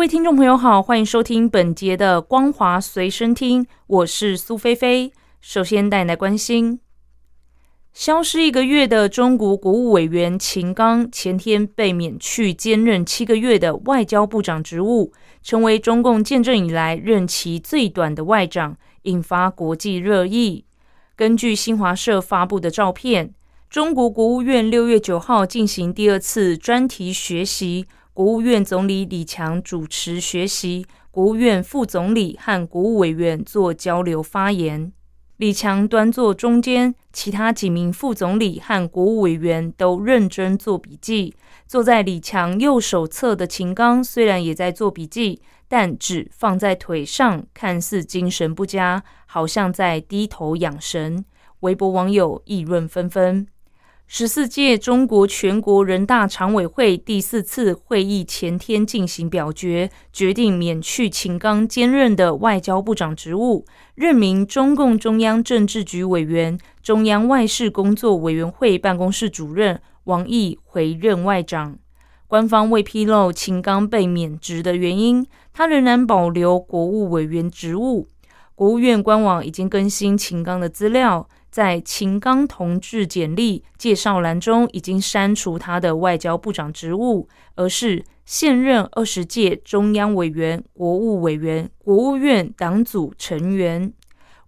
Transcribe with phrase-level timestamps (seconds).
[0.00, 5.12] 各位听众朋友好，欢迎收听本节的《光华随身听》，我是苏菲菲。
[5.42, 6.80] 首先带来关心，
[7.92, 15.12] 消失一个月的中国国务委员秦刚，前天被免去兼任七个月的外交部长职务，
[15.42, 20.64] 成为中共建政以来任期最短的外长，引发国际热议。
[21.14, 23.34] 根据新华社发布的照片，
[23.68, 27.84] 中国国务院六月九号进行第二次专题学习。
[28.20, 34.92] 国务院总理李强主持学习，国务院副总理和国务委员做交流发言。
[35.38, 41.34] 李强端坐中间，其他几名副总理和国务委员都认真做笔记。
[41.66, 51.24] 坐在李强右手侧的秦刚虽然也在做笔记，但只放在腿上，看似精神不佳，好像在低头养神。
[51.60, 53.46] 微博网友议论纷纷。
[54.12, 71.78] 十四届中国全国人大常委会第四次会议前天进行表决，决定免去秦刚兼任的外交部长职务，任命中共中央政治局委员、中央外事工作委员会办公室主任王毅回任外长。
[72.26, 78.08] 官方未披露秦刚被免职的原因，他仍然保留国务委员职务。
[78.56, 81.28] 国务院官网已经更新秦刚的资料。
[81.50, 93.92] 在秦刚同志简历介绍栏中，已经删除他的外交部长职务，而是现任二十届中央委员、国务委员、国务院党组成员。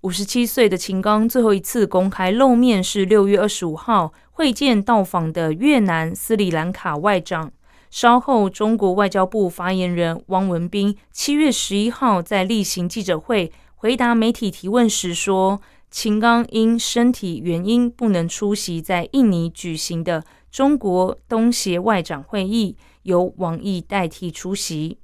[0.02, 7.50] 五十七岁的秦刚最后一次公开露面是六月二十五号会见到访的越南斯里兰卡外长。
[7.90, 15.60] 稍后，中国外交部发言人汪文斌七月十一号在例行记者会回答媒体提问时说。
[15.92, 24.96] 秦刚因身体原因不能出席在印尼举行的中国东协外长会议，由王毅代替出席。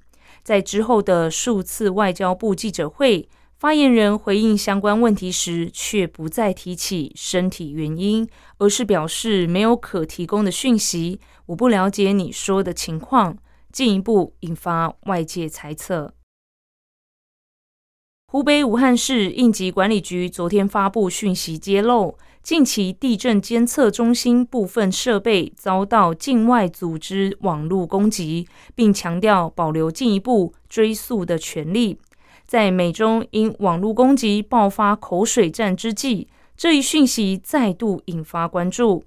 [0.42, 3.28] 在之后的数次外交部记者会，
[3.58, 8.26] 发言人回应相关问题时，却不再提起身体原因，
[8.56, 11.20] 而是表示没有可提供的讯息。
[11.46, 13.36] 我不了解你说的情况，
[13.70, 16.14] 进一步引发外界猜测。
[18.30, 31.96] 湖北武汉市应急管理局昨天发布讯息，揭露近期地震监测中心部分设备遭到境外组织网络攻击，并强调保留进一步追溯的权利。
[32.46, 39.02] 在美中因网络攻击爆发口水战之际，这一讯息再度引发关注。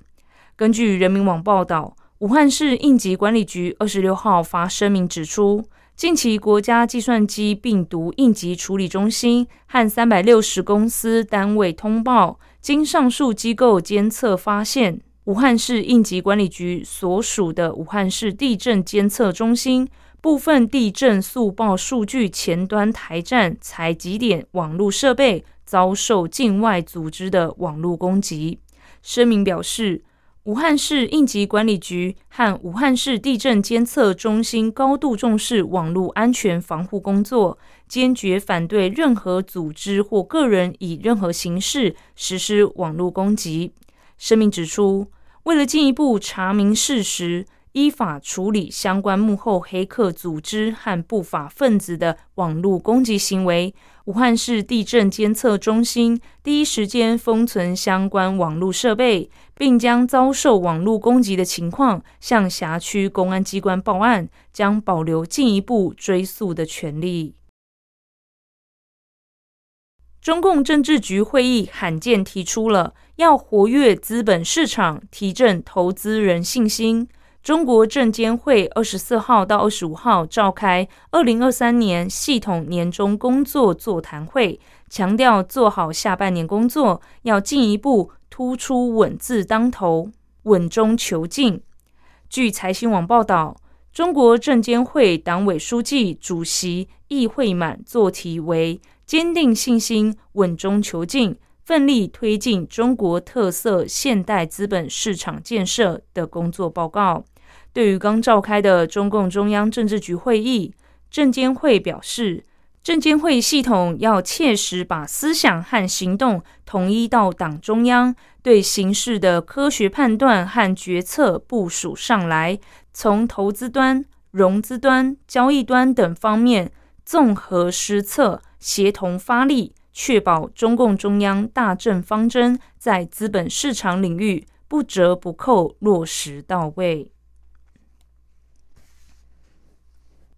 [0.56, 5.64] 根据人民网报道，武汉市应急管理局二十六号发声明指出。
[5.96, 19.88] 近期，国家计算机病毒应急处理中心和三百六十公司单位通报，经上述机构监测发现，武汉市应急管理局所属的武汉市地震监测中心
[20.22, 28.60] 部分地震速报数据前端台站采集点网络设备遭受境外组织的网络攻击。
[29.04, 30.04] 声明表示。
[30.46, 43.74] 武汉市应急管理局和武汉市地震监测中心高度重视网络安全防护工作，坚决反对任何组织或个人以任何形式实施网络攻击。
[44.18, 45.12] 声明指出，
[45.44, 47.46] 为了进一步查明事实。
[47.74, 53.74] 依法处理相关幕后黑客组织和不法分子的网络攻击行为。
[54.06, 67.36] 武汉市地震监测中心第一时间封存相关网络设备，并将遭受网络攻击的情况向辖区公安机关报案，将保留进一步追诉的权利。
[70.20, 77.08] 中共政治局会议罕见提出了要活跃资本市场，提振投资人信心。
[77.44, 84.60] 中国证监会二十四号到二十五号召开二零二三年系统年终工作座谈会，
[84.90, 90.12] 强调做好下半年工作，要进一步突出稳字当头、
[90.44, 91.64] 稳中求进。
[92.30, 93.58] 据财新网报道，
[93.92, 101.36] 中国证监会党委书记、主席易会满做题为“坚定信心，稳中求进，
[101.66, 107.26] 奋力推进中国特色现代资本市场建设”的工作报告。
[107.74, 110.74] 对于刚召开的中共中央政治局会议，
[111.10, 112.46] 证监会表示，
[112.84, 122.60] 证监会系统要切实把思想和行动统一到党中央，对形势的科学判断和决策部署上来，
[122.92, 126.72] 从投资端、融资端、交易端等方面
[127.06, 137.12] 综合施策，协同发力，确保中共中央大政方针在资本市场领域不折不扣落实到位。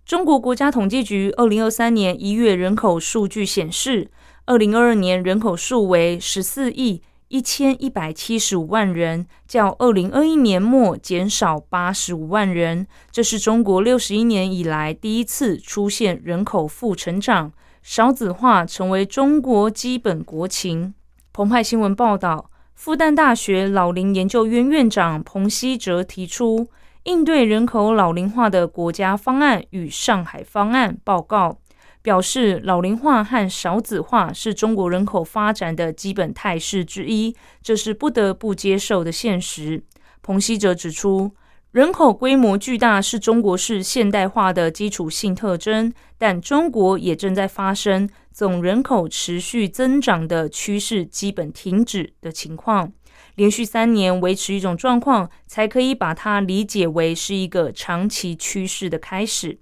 [0.05, 4.11] 中国国家统计局二零二三年一月人口数据显示，
[4.45, 12.85] 二零二二年人口数为十四亿一千一百七十五万人，较二零二一年末减少八十五万人。
[13.11, 20.93] 这是中国六十一年以来第一次出现人口负成长，少子化成为中国基本国情。
[21.31, 26.67] 澎湃新闻报道，复旦大学老龄研究院院长彭希哲提出。
[27.03, 31.59] 应对人口老龄化的国家方案与上海方案报告
[32.01, 39.83] 表示，老龄化和少子化是中国人口发展的基本态势之一，这是不得不接受的现实。
[40.21, 41.31] 彭希哲指出，
[41.71, 52.93] 人口规模巨大是中国式现代化的基础性特征，但中国也正在发生总人口持续增长的趋势基本停止的情况。
[53.35, 59.59] 连续三年维持一种状况，才可以把它理解为是一个长期趋势的开始。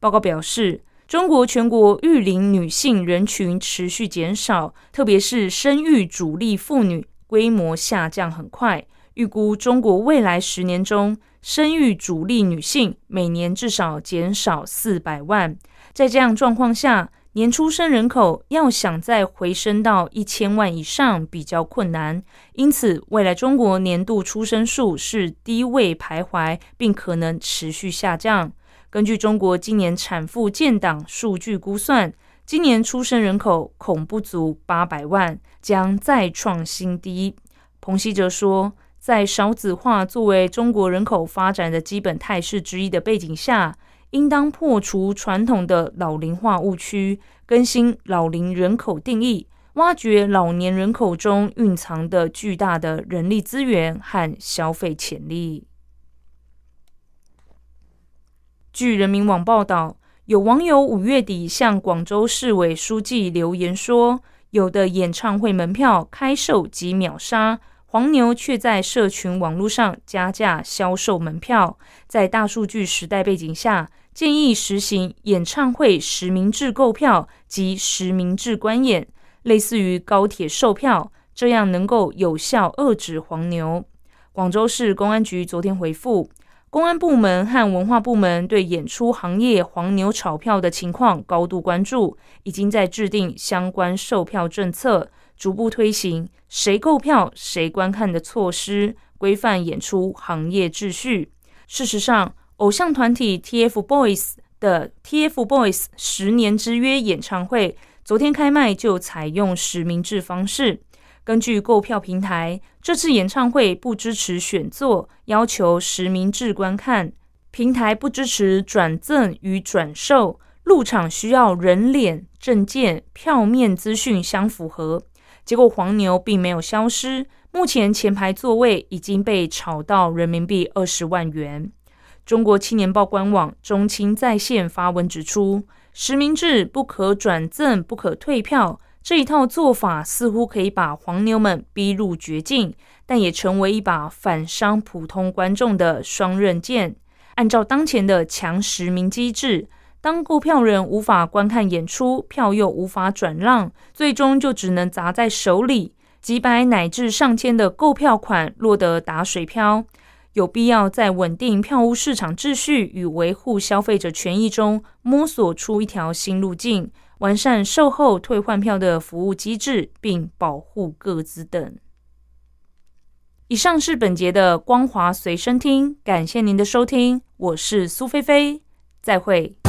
[0.00, 8.84] 报告表示，中国全国育龄女性人群持续减少，特别是生育主力妇女规模下降很快。
[9.14, 15.56] 预估中国未来十年中，生育主力女性每年至少减少四百万。
[15.92, 22.22] 在这样状况下，年出生人口要想再回升到一千万以上比较困难，
[22.52, 28.52] 因此未来中国年度出生数是低位徘徊，并可能持续下降。
[28.88, 32.12] 根据中国今年产妇建档数据估算，
[32.46, 37.34] 今年出生人口恐不足八百万，将再创新低。
[37.80, 43.76] 彭希哲说，在少子化作为中国人口发展的基本态势之一的背景下。
[44.14, 55.66] 应当破除传统的老龄化误区，更新老龄人口定义，挖掘老年人口中蕴藏的巨大的人力资源和消费潜力。
[58.72, 59.96] 据人民网报道，
[60.26, 71.76] 有网友五月底向广州市委书记留言说，有的演唱会门票开售即秒杀，黄牛却在社群网络上加价销售门票。
[72.06, 73.90] 在大数据时代背景下。
[74.14, 79.08] 建议实行演唱会实名制购票及实名制观演，
[79.42, 83.84] 类似于高铁售票，这样能够有效遏制黄牛。
[84.30, 86.30] 广州市公安局昨天回复，
[86.70, 101.32] 公安部门和文化部门对演出行业黄牛炒票的情况高度关注，已经在制定相关售票政策，逐步推行谁购票谁观看的措施，规范演出行业秩序。
[101.66, 110.80] 事实上，偶像团体 TFBOYS 的 TFBOYS 十年之约演唱会昨天开卖就采用实名制方式。
[111.24, 117.12] 根据购票平台，这次演唱会不支持选座，要求实名制观看。
[117.50, 125.02] 平台不支持转赠与转售，入场需要人脸、证件、票面资讯相符合。
[125.44, 131.70] 结果黄牛并没有消失，目前前排座位已经被炒到人民币二十万元。
[132.24, 135.62] 中国青年报官网中青在线发文指出，
[135.92, 142.72] 实名制不可转赠、不可退票这一套做法，似乎可以把黄牛们逼入绝境，
[143.04, 146.96] 但也成为一把反伤普通观众的双刃剑。
[147.34, 149.68] 按照当前的强实名机制，
[150.00, 159.84] 当购票人无法观看演出，票又无法转让，最终就只能砸在手里，几百乃至上千的购票款落得打水漂。
[160.34, 171.76] 有必要在稳定票务市场秩序与维护消费者权益中摸索出一条新路径，完善售后退换票的服务机制，并保护各自等。
[173.46, 178.62] 以上是本节的光华随身听，感谢您的收听，我是苏菲菲，
[179.00, 179.63] 再会。